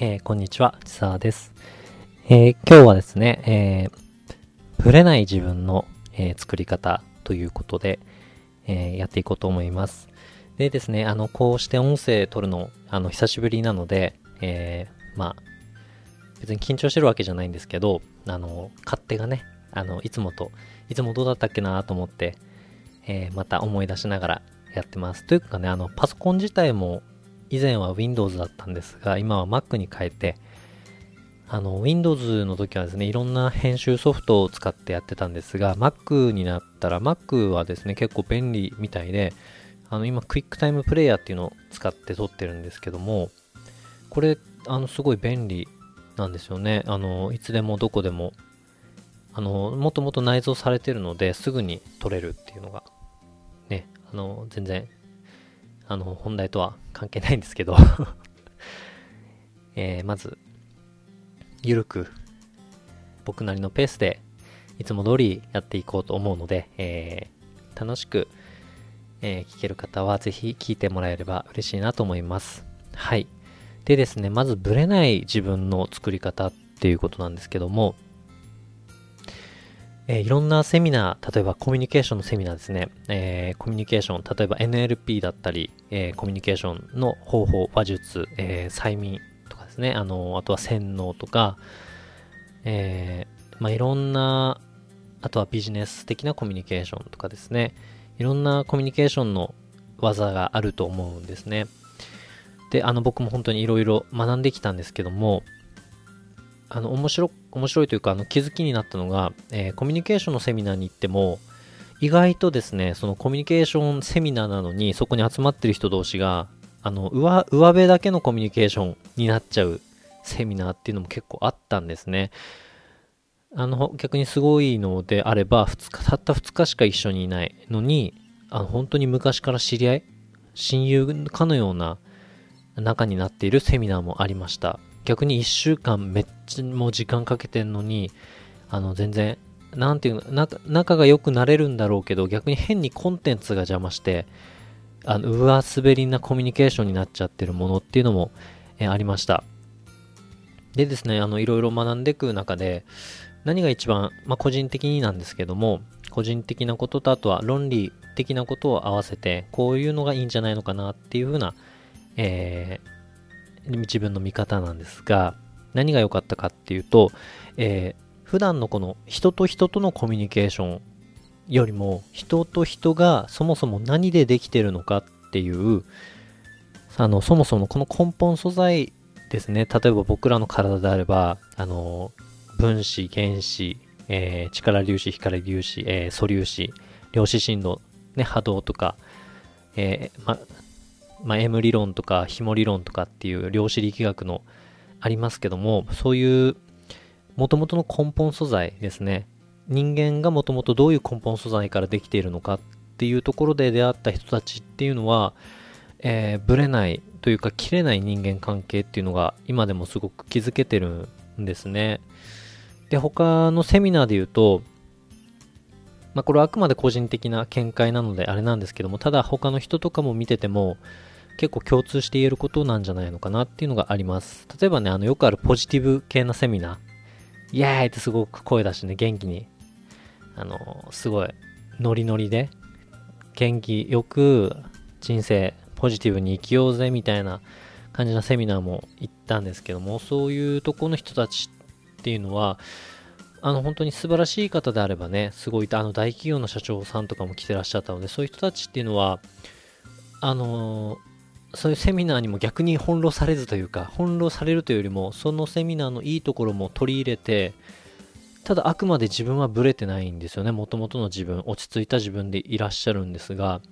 [0.00, 1.52] えーこんにちは、ちさわです。
[2.28, 7.98] えー今日はですね、えーぶれない自分の、えー作り方ということで、
[8.68, 10.08] えやっていこうと思います。
[10.56, 14.86] でですね、あの、こうして音声撮るの、あの、久しぶりなので、え
[15.16, 15.42] まあ、
[16.38, 19.42] 別に緊張してるわけじゃないんですけど、あの、勝手がね、
[19.72, 20.52] あの、いつもと、
[20.88, 22.36] いつもどうだったっけなと思って、
[23.08, 24.42] えまた思い出しながら
[24.76, 25.26] やってます。
[25.26, 27.02] というかね、あの、パソコン自体も
[27.50, 30.36] 以前は Windows だったんですが、今は Mac に変えて、
[31.48, 39.32] あの、Windows の時はですね、いろんな編集ソフトを使ってやってたんですが、Mac になったら、Mac はですね、結構便利みたいで、
[39.88, 43.30] あの、今、クイックタイムプレイヤーっていうのを使って撮ってるんですけども、
[44.10, 45.66] これ、あの、すごい便利
[46.16, 46.82] なんですよね。
[46.86, 48.34] あの、いつでもどこでも、
[49.32, 52.82] あの、もともと内蔵されてるので、すぐに撮れるっていうのが、
[53.70, 54.88] ね、あの、全然、
[55.88, 57.76] あの、本題とは関係ないんですけど、
[59.74, 60.36] えーまず、
[61.62, 62.08] ゆるく、
[63.24, 64.20] 僕なりのペースで、
[64.78, 67.38] いつも通りやっていこうと思うので、えー
[67.80, 68.26] 楽しく、
[69.22, 72.66] えー聞ける方はぜひ聞いてもらえれば嬉しいなと思います。
[72.94, 73.26] はい。
[73.84, 77.94] でですね、まずブレない自分の作り方っていうことなんですけども、
[80.10, 91.58] えーいろんなセミナー、例えばコミュニケーションのセミナーですね、えーコミュニケーション、例えば NLP だったり、えーコミュニケーションの方法、話術、え催眠とかですね、あのあとは洗脳とか、
[92.64, 93.26] え
[93.60, 94.60] まあ、いろんな、
[95.20, 97.74] あとはビジネス的なコミュニケーションとかですね、
[98.18, 99.54] いろんなコミュニケーションの
[99.98, 101.66] 技があると思うんですね。
[102.70, 105.42] で、あの僕も本当にいろいろ学んできたんですけども、
[106.70, 111.38] あの面白面白いというかあの気づきになったのが、えーコミュニケーションのセミナーに行っても
[112.00, 116.48] 意外とですねそのコミュニケーションセミナーなのにそこに集まってる人同士が
[116.82, 119.80] あの上上辺だけのコミュニケーションになっちゃう
[120.22, 122.30] セミナーっていうのも結構あったんですね。
[123.56, 128.14] あの逆にすごいのであれば2日たった2日しか一緒にいないのに
[128.50, 130.04] あの本当に昔から知り合い
[130.54, 131.98] 親友かのような
[132.76, 134.78] 中になっているセミナーもありました。
[135.08, 138.10] 逆に1週間めっちゃもう時間かけてんのに
[138.68, 139.38] あの全然
[139.74, 144.26] なんていうの仲仲が良くなれるんだろうけど逆に変にコンテンツが邪魔して
[145.06, 148.30] あの上滑りなコミュニケーションになっちゃってるものっていうのも、
[148.78, 149.44] えありました。
[150.74, 152.84] でですねあのいろいろ学んでいく中で
[153.44, 155.80] 何が一番、まあ、個人的になんですけども
[156.10, 161.54] 個人的なこととあとは論理的なことを合わせてこういうのがいいんじゃないのかなっていうふうな、
[162.18, 162.97] えー
[163.68, 165.34] 自分の見方なんですが
[165.74, 167.10] 何が良かったかっていうと、
[167.56, 170.80] えー普段のこの人と人とのコミュニケーション
[171.48, 175.82] よりも人と人がそもそも何でできてるのかっていう
[176.98, 178.92] あのそもそもこの根本素材
[179.30, 179.64] ですね。
[179.64, 182.12] 例えば僕らの体であればあの
[182.58, 183.78] 分子原子、
[184.08, 186.74] えー力粒子光粒子、えー素粒子
[187.12, 187.80] 量子振動、
[188.14, 188.94] ね、波動とか、
[189.74, 190.38] えーま
[191.24, 194.42] まあ、M 理論とか紐理論とかっていう量子力学の
[195.00, 196.56] ありますけどもそういう
[197.36, 199.26] 元々の根本素材ですね。
[199.68, 202.60] 人間がもともとどういう根本素材からできているのかっ
[202.96, 205.34] ていうところで出会った人たちっていうのは、
[206.00, 211.08] えーブレないというか切れない人間関係っていうのが今でもすごく気づけてる
[211.38, 212.00] んですね。
[212.90, 214.62] で他のセミナーで言うと
[216.18, 220.76] まあこれはあくまで個人的な見解なのであれなんですけどもただ他の人とかも見てても
[221.38, 224.48] 結構共通して言えることなんじゃないのかなっていうのがあります。
[224.60, 226.88] 例えばねあのよくあるポジティブ系なセミナー。
[227.52, 229.46] イエーイってすごく声出してね、元気に、
[230.36, 231.28] あの、すごい、
[231.80, 232.50] ノリノリで、
[233.34, 234.54] 元気よく
[235.00, 237.40] 人生ポジティブに生きようぜみたいな
[237.92, 241.48] 感じのセミナーも行ったんですけども、そういうとこの人たち
[241.98, 242.58] っていうのは、
[243.40, 249.20] あの、本当に素晴らしい方であればね、すごい、あの、大企業の社長さんとかも来てらっしゃったので、そういう人たちっていうのは、
[250.20, 250.98] あの
[251.54, 257.54] そういうセミナーにも逆に翻弄されずというか、翻弄されるというよりも、そのセミナーのいいところも取り入れて、
[258.44, 260.52] ただあくまで自分はブレてないんですよね。
[260.52, 263.62] もともとの自分、落ち着いた自分でいらっしゃるんですが、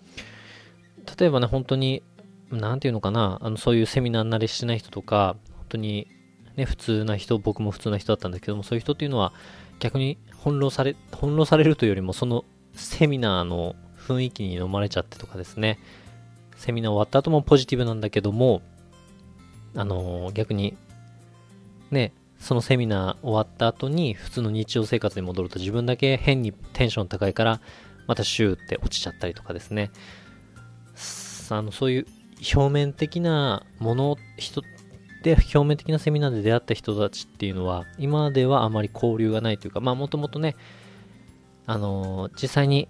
[1.19, 2.03] 例えばね、本当に、
[2.51, 6.09] なんていうのかな、あのそういうセミナー慣れしてない人とか、本当に
[6.57, 9.33] ね、普通な人、僕も普通な人だったんですけども、そういう人っていうのは
[9.79, 12.45] 逆に翻弄され、翻弄されるというよりも、その
[12.75, 15.79] セミナーの雰囲気に飲まれちゃってとかですね、
[16.57, 18.63] セミナー終わった後もポジティブなんだけども、
[19.75, 20.77] あのー逆に、
[21.91, 27.61] ね、そのセミナー終わった後に普通の日常生活に戻ると自分だけ変にテンション高いから、
[28.07, 29.91] またシューって落ちちゃったりとかですね。
[31.51, 32.07] あの、そういう
[32.55, 34.63] 表面的なもの、人
[35.27, 40.55] で表面的なセミナーで出会った人たちっていうのは今ではあまり交流がないというかまあもともとね
[41.67, 42.87] あのー、実際に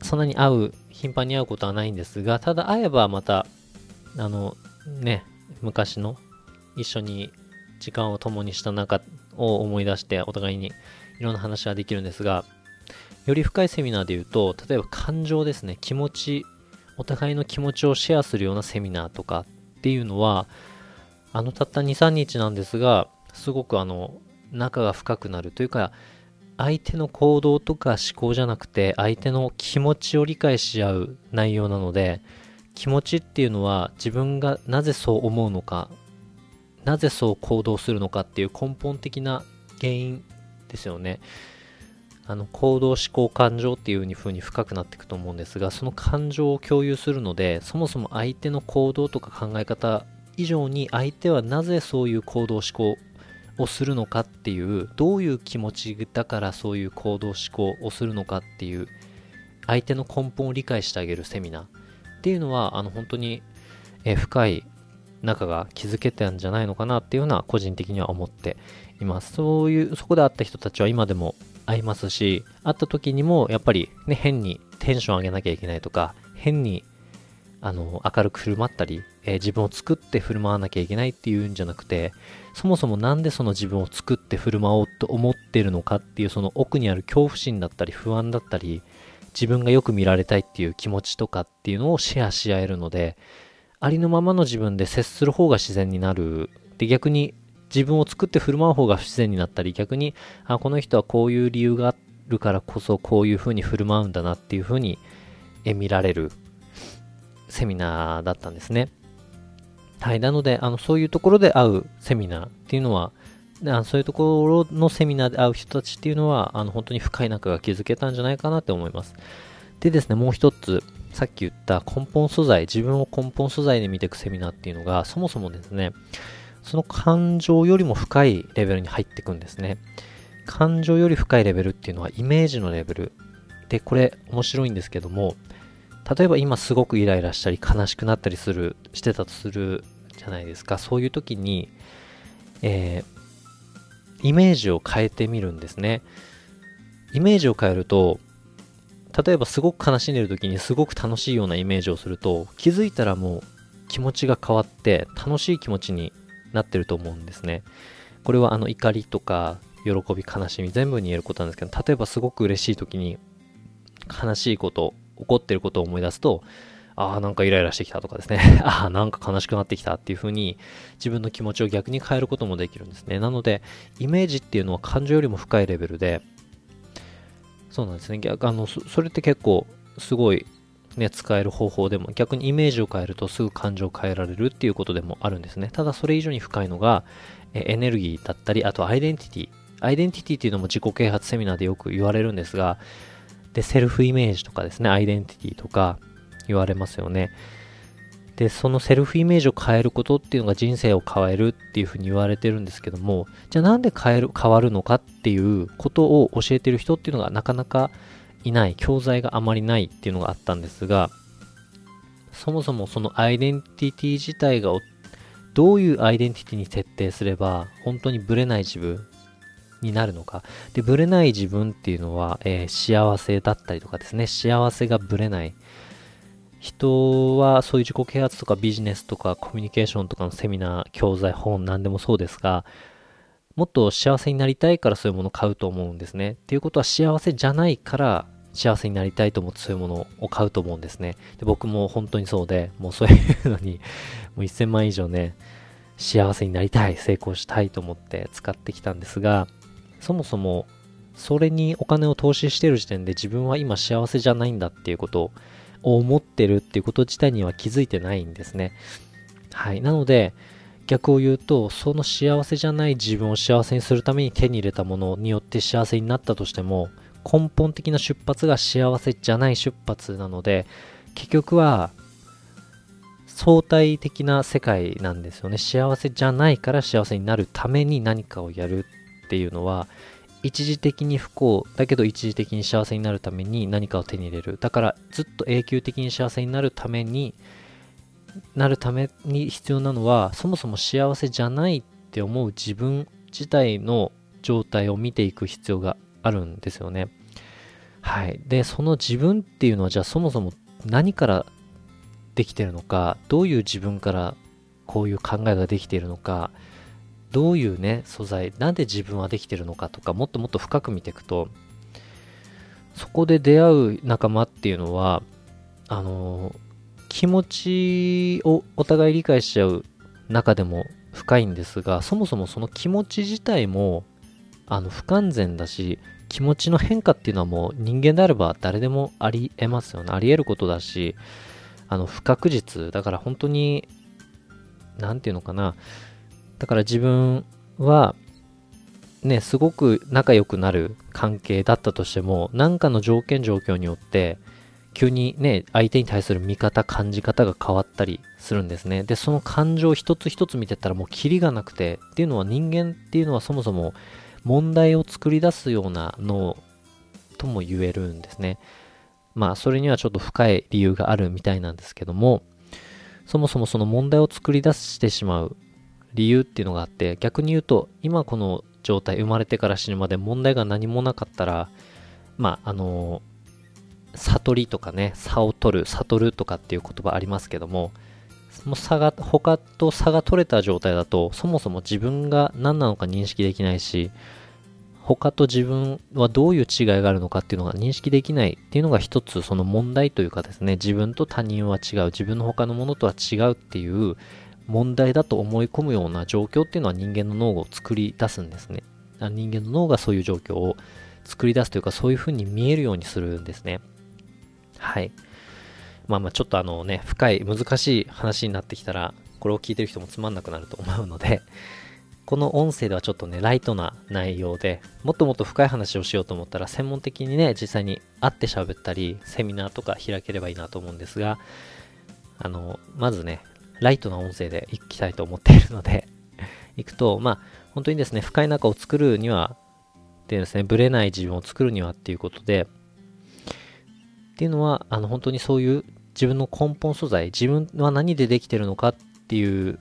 [0.00, 3.44] そんなに会う頻繁に会うことはないんですがただ会えばまた
[4.16, 4.56] あの
[5.02, 5.24] ね
[5.60, 6.16] 昔の
[6.74, 7.30] 一緒に
[7.80, 9.02] 時間を共にした中
[9.36, 10.72] を思い出してお互いに
[11.20, 12.46] いろんな話ができるんですが
[13.26, 16.46] より深いセミナーで言うと例えば感情ですね気持ち
[16.96, 20.46] お互いの気持ちをシェアするようなセミナーとかっていうのは
[21.34, 24.20] あのたった2、3日なんですが、すごくあの、
[24.52, 25.90] 仲が深くなるというか、
[26.56, 32.20] 相手の行動とか思考じゃなくて、相手の気持ちを理解し合う内容なので、
[32.76, 35.90] 気持ちっていうのは自分がなぜそう思うのか、
[36.84, 39.42] なぜそう行動するのかっていう根本的な
[39.80, 40.24] 原因
[40.68, 41.18] ですよね。
[42.28, 52.96] あの行動思考感情っていう風に深くなっていくと思うんですがその感情を共有するのでそもそも相手の行動とか考え方以上に相手はなぜそういう行動思考
[53.58, 58.88] をするのかっていうどういう気持ちだからそういう行動思考をするのかっていう
[59.66, 61.66] 相手の根本を理解してあげるセミナーっ
[62.22, 63.42] ていうのはあの本当に、
[64.04, 64.64] え深い
[65.22, 68.56] 仲が築けたんじゃないのかなっていうのは個人的には思って
[69.00, 69.32] います。
[69.34, 71.34] そういうそこで会った人たちは今でも
[71.66, 76.84] 会いますし会った時にもやっぱりね変にテンション上げなきゃいけないとか変に
[77.66, 82.12] あの明るく振る舞ったりえー、自分を作って振る舞わなきゃいけないっていうんじゃなくて、
[82.54, 88.82] そもそもなんでその自分を作って振る舞おうと思ってるのかっていうその奥にある恐怖心だったり不安だったり、
[89.28, 93.16] 自分がよく見られたいっていう気持ちとかっていうのをシェアし合えるので、
[93.80, 96.50] ありのままの自分で接する方が自然になる。
[96.78, 97.34] で、逆に
[97.74, 100.14] 自分を作って振る舞う方が不自然になったり、逆に、
[100.46, 101.94] あ、この人はこういう理由があ
[102.28, 104.98] るからこそこういう風に振る舞うんだなっていう風に
[105.64, 106.30] 見られる
[107.54, 108.88] セミナーだったんですね。
[110.00, 110.20] はい。
[110.20, 113.12] なので、あの、そういうところで会うセミナーっていうのは、
[113.66, 119.14] あそういうところのセミナーで会う人たちっていうのは、あの、本当に深い仲が築けたんじゃないかなって思います。
[119.80, 125.92] でですね、もう一つ、さっき言った根本素材、自分を根本素材で見ていくセミナーっていうのが、そもそもですね、
[126.62, 129.78] その感情よりも深いレベルに入っていくんですね。
[130.44, 133.12] 感情より深いレベルっていうのはイメージのレベル。
[133.68, 135.36] で、これ面白いんですけども、
[136.08, 139.84] 例えば今すごくイライラしたり悲しくなったりする、してたとする
[140.16, 140.78] じゃないですか。
[140.78, 141.70] そういう時に、
[142.62, 146.02] えー、イメージを変えてみるんですね。
[147.14, 148.20] イメージを変えると、
[149.24, 153.42] 例えばすごく悲しんでる時にすごく楽しいようなイメージをすると、気づいたらもう
[153.88, 156.12] 気持ちが変わって楽しい気持ちに
[156.52, 157.62] なってると思うんですね。
[158.24, 163.18] これはあの怒りとか喜び悲しみ全部に言えることなんですけど、例えばすごく嬉しい時に
[164.22, 166.42] 悲しいこと、怒ってることを思い出すと、
[166.96, 168.38] ああ、なんかイライラしてきたとかですね。
[168.62, 170.56] ああ、なんか悲しくなってきたっていう風に
[170.96, 173.18] 自分の気持ちを逆に変えることもできるんですね。
[173.18, 173.62] なので、
[173.98, 176.22] イメージっていうのは感情よりも深いレベルで、
[177.70, 178.18] そうなんですね。
[178.18, 179.66] 逆、あの、それって結構
[179.98, 180.46] すごい
[180.96, 185.70] ね、使える方法でも、逆にイメージを変えるとすぐ感情を変えられるっていうことでもあるんですね。
[185.72, 187.04] ただそれ以上に深いのが、
[187.52, 189.48] えエネルギーだったり、あとアイデンティティ。
[189.80, 192.78] アイデンティティっていうのも自己啓発セミナーでよく言われるんですが、
[193.54, 195.98] で、セルフイメージとかですね、アイデンティティとか、
[196.46, 197.30] 言われますよね。
[198.36, 207.90] で、そのセルフイメージを変えることっていうのが人生を変えるっていうふうに言われてるんですけども、じゃあなんで変える、変わるのかっていうことを教えてる人っていうのがなかなか
[208.42, 211.10] いない、教材があまりないっていうのがあったんですが、
[212.32, 214.72] そもそもそのアイデンティティ自体が
[215.54, 219.06] どういうアイデンティティに設定すれば本当にブレない自分
[219.84, 220.42] になるのか。
[220.72, 225.54] で、ブレない自分っていうのは、えー、幸せだったりとかですね、幸せがブレない。
[226.58, 232.64] 人はそういう自己啓発とかビジネスとかコミュニケーションとかのセミナー、教材、本、何でもそうですが、
[233.54, 236.32] もっと幸せになりたいからそういうものを買うと思うんですね。
[236.32, 241.16] っていうことは幸せじゃないから幸せになりたいと思ってそういうものを買うと思うんですね。
[241.38, 243.12] で僕も本当にそうで、もうそうい
[243.44, 243.80] うのに
[244.34, 245.34] もう1000万以上ね、
[245.96, 249.46] 幸せになりたい、成功したいと思って使ってきたんですが、
[250.04, 250.66] そもそも
[251.16, 255.32] それにお金を投資してる時点で自分は今幸せじゃないんだっていうこと
[255.82, 258.72] を思ってるっていうこと自体には気づいてないんですね。
[259.52, 259.80] はい。
[259.80, 260.34] なので、
[260.86, 266.88] 逆を言うと、その幸せじゃない自分を幸せにするために手に入れたものによって幸せになったとしても、
[267.24, 270.66] 根本的な出発が幸せじゃない出発なので、
[271.14, 271.90] 結局は
[273.26, 275.58] 相対的な世界なんですよね。
[275.58, 278.84] 幸せじゃないから幸せになるために何かをやる
[279.34, 279.88] っていうのは、
[280.44, 287.34] 一時的に不幸だけど一時的に幸せになるために何かを手に入れるだからずっと永久的に幸せになるために
[288.54, 294.12] なるために必要なのはそもそも幸せじゃないって思う自分自体の
[294.42, 297.08] 状態を見ていく必要があるんですよね。
[298.02, 298.38] はい。
[298.46, 300.52] で、その自分っていうのはじゃあそもそも
[300.84, 301.46] 何から
[302.34, 304.34] できてるのか、どういう自分から
[304.86, 306.50] こういう考えができているのか、
[307.34, 311.48] どういうね、素材、なんで自分はできてるのかとか、もっともっと深く見ていくと、
[312.94, 315.20] そこで出会う仲間っていうのは、
[315.88, 316.54] あの
[317.08, 319.84] 気持ちをお互い理解しちゃう
[320.28, 324.04] 中でも深いんですが、そもそもその気持ち自体も、
[324.66, 325.98] あの、不完全だし、
[326.28, 330.12] 気持ちの変化っていうのはもう人間であれば誰でもあり得ますよね。
[330.12, 331.16] あり得ることだし、
[331.88, 332.92] あの、不確実。
[332.92, 333.88] だから本当に、
[334.98, 335.74] なんていうのかな。
[336.58, 337.44] だから自分
[337.78, 338.14] は、
[339.22, 344.38] ね、すごく仲良くなる関係だったとしても、何かの条件状況によって、
[344.92, 349.02] 急にね、相手に対する見方、感じ方が変わったりするんですね。
[349.02, 353.92] で、その感情一つ一つ見てたらもうキリがなくて、っていうのは人間っていうのはそもそも
[354.44, 356.56] 問題を作り出すようなの
[357.38, 358.58] とも言えるんですね。
[359.34, 362.42] まあ、それにはちょっと深い理由があるみたいなんですけども、
[363.26, 365.56] そもそもその問題を作り出してしまう
[366.14, 371.68] 理由っていうのがあって、逆に言うと、今この状態、生まれてから死ぬまで問題が何もなかったら、
[372.36, 373.22] まあ、あの
[374.14, 377.92] 悟りとかね、差を取る、悟るとかっていう言葉ありますけども、
[378.50, 384.10] その差が、他と差が取れた状態だと、そもそも自分が何なのか認識できないし、
[385.02, 394.16] 他と自分はどういう違いがあるのかっていうのが認識できないっていうのが一つその問題というかですね、自分と他人は違う、自分の他のものとは違うっていう
[394.66, 398.82] 問題だと思い込むような状況っていうのは人間の脳を作り出すんですね。
[399.20, 400.76] 人間の脳がそういう状況を
[401.24, 403.80] 作り出すというか、そういうふうに見えるようにするんですね。
[404.78, 405.10] はい。
[406.06, 411.42] まあまあちょっとあのね、深い、難しい話になってきたら、これを聞いてる人もつまんなくなると思うので、
[412.24, 421.38] この音声ではちょっとね、ライトな内容で、もっともっと深い話をしようと思ったら、専門的にね、実際に会って喋ったり、セミナーとか開ければいいなと思うんですが、
[422.38, 423.40] あの、まずね、
[423.80, 426.08] ライトな音声でいきたいと思っているので
[426.76, 427.38] 行くと、まあ、
[427.72, 429.56] 本当にですね、深い中を作るには、
[430.28, 432.66] でですね、ブレない自分を作るにはっていうことで、
[434.34, 438.94] っていうのは、あの、本当にそういう自分の根本素材、自分は何でできてるのかっ
[439.28, 439.78] ていう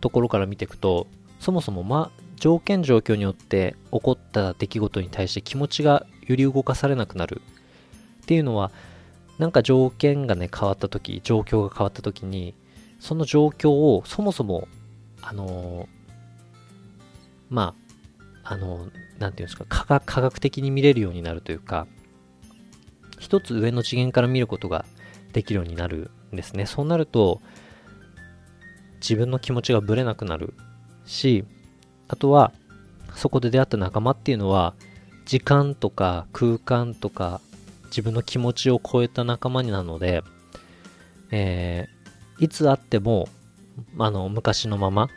[0.00, 1.06] ところから見ていくと、
[1.38, 7.42] そもそも、まあ、条件状況によって起こった出来事に対して気持ちが揺り動かされなくなる。
[8.22, 8.70] っていうのは、
[9.38, 12.54] なんか条件がね、変わった時、状況が変わった時に、
[13.00, 14.68] その状況をそもそも、
[15.22, 15.86] あのー、
[17.48, 17.74] ま
[18.44, 21.86] あ、あのー、なんていうんですか科学的に見れるようになるというか、
[23.18, 24.84] 一つ上の次元から見ることが
[25.32, 26.66] できるようになるんですね。
[26.66, 27.40] そうなると、
[29.00, 30.54] 自分の気持ちがぶれなくなる
[31.06, 31.44] し、
[32.08, 32.52] あとは、
[33.14, 34.74] そこで出会った仲間っていうのは、
[35.24, 37.40] 時間とか空間とか、
[37.86, 40.22] 自分の気持ちを超えた仲間になるので、
[41.30, 41.99] えー、
[42.40, 43.28] いつ会っても、
[43.98, 45.08] あの、昔のまま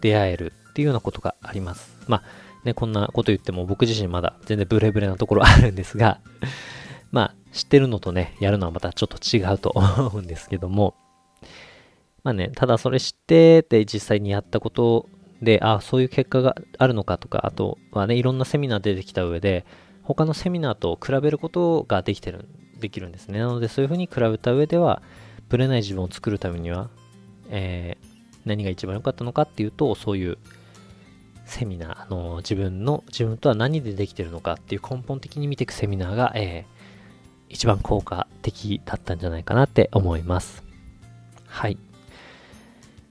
[0.00, 1.94] 出会えるっていうようなことがあります。
[2.08, 2.22] まあ、
[2.64, 6.20] ね、こんなこと言っても僕自身まだ全然ブレブレなところあるんですが
[7.10, 10.94] まあ、知ってるのとね、やるのはまたちょっと違うと思うんですけども、
[12.22, 15.08] まあね、ただそれ知ってて実際にやったこと
[15.42, 19.66] で、あそういう結果があるのかとか、あとはね、いろんなセミナー出てきた上で、
[20.02, 22.46] 他のセミナーと比べることができてる、
[22.80, 23.40] できるんですね。
[23.40, 25.02] なので、そういうふうに比べた上では、
[25.52, 26.88] ぶれない自分を作るためには、
[27.50, 28.06] えー、
[28.46, 30.38] 何が一番良かったのかっていうと、そういう
[31.44, 40.64] セミナー、あの自分の、自分とは何でできてるのかっていう根本的に見ていくセミナーが、えー、一番効果的だったんじゃないかなって思います。
[41.46, 41.76] はい。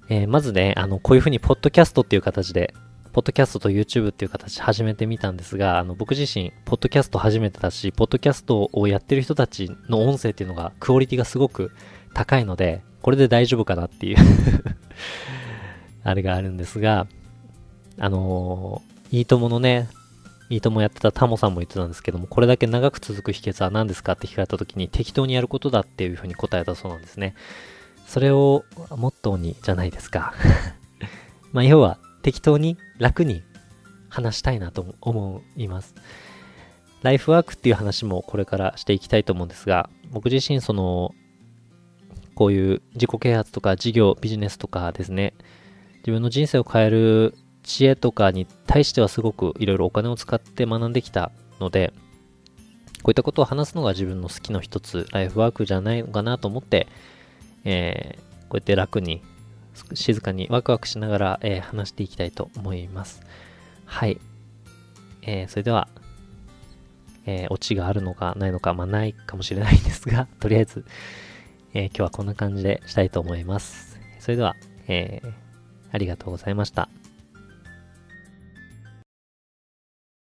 [0.10, 2.74] えー、まずね、あの、こういうふうに、ポッドキャストっていう形で、
[3.14, 11.72] ポッドキャストと YouTube っていう形始めてみたんですが、あの、僕自身、ポッドキャスト初めてだし、ポッドキャストをやってる人たちの音声っていうのが、クオリティがすごく
[12.14, 14.18] 高いので、これで大丈夫かなっていう
[16.04, 17.08] あれがあるんですが、
[17.98, 19.90] あのー、いいとものね、
[20.50, 27.36] いいともやってたタモさんも言ってたんですけども、これだけ長く続く秘訣は何ですかって聞かれた時に適当にやることだっていうふうに答えたそうなんですね。
[28.06, 28.66] それを
[28.98, 30.34] モットーにじゃないですか。
[31.54, 33.44] まあ要は適当に楽に
[34.10, 35.96] 話したいなと思います。
[37.02, 41.16] ライフワークっていう話もこれからしていきたいと思うんですが、僕自身その、
[42.42, 45.36] こういう自己啓発とか事業、ビジネスとかですね、
[46.00, 51.94] 自分の人生を変える知恵とかに対してはすごくいろいろお金を使って学んできたので、
[53.04, 56.88] こういったことを話すのが自分の好きの一つ、ライフワークじゃないのかなと思って、
[57.64, 58.18] え
[58.50, 59.22] こうやって楽に、
[59.94, 63.22] 静かにワクワクしながら、えー、話していきたいと思います。
[63.86, 64.20] はい。
[65.22, 65.90] えー、それでは、
[67.28, 70.86] えー、オチがあるのかないのか、まあないかもしれないんですが、とりあえず、
[71.74, 74.00] えー、今日はこんな感じでしたいと思います。
[74.20, 74.56] それでは、
[74.88, 75.32] えー、
[75.92, 76.90] ありがとうございました。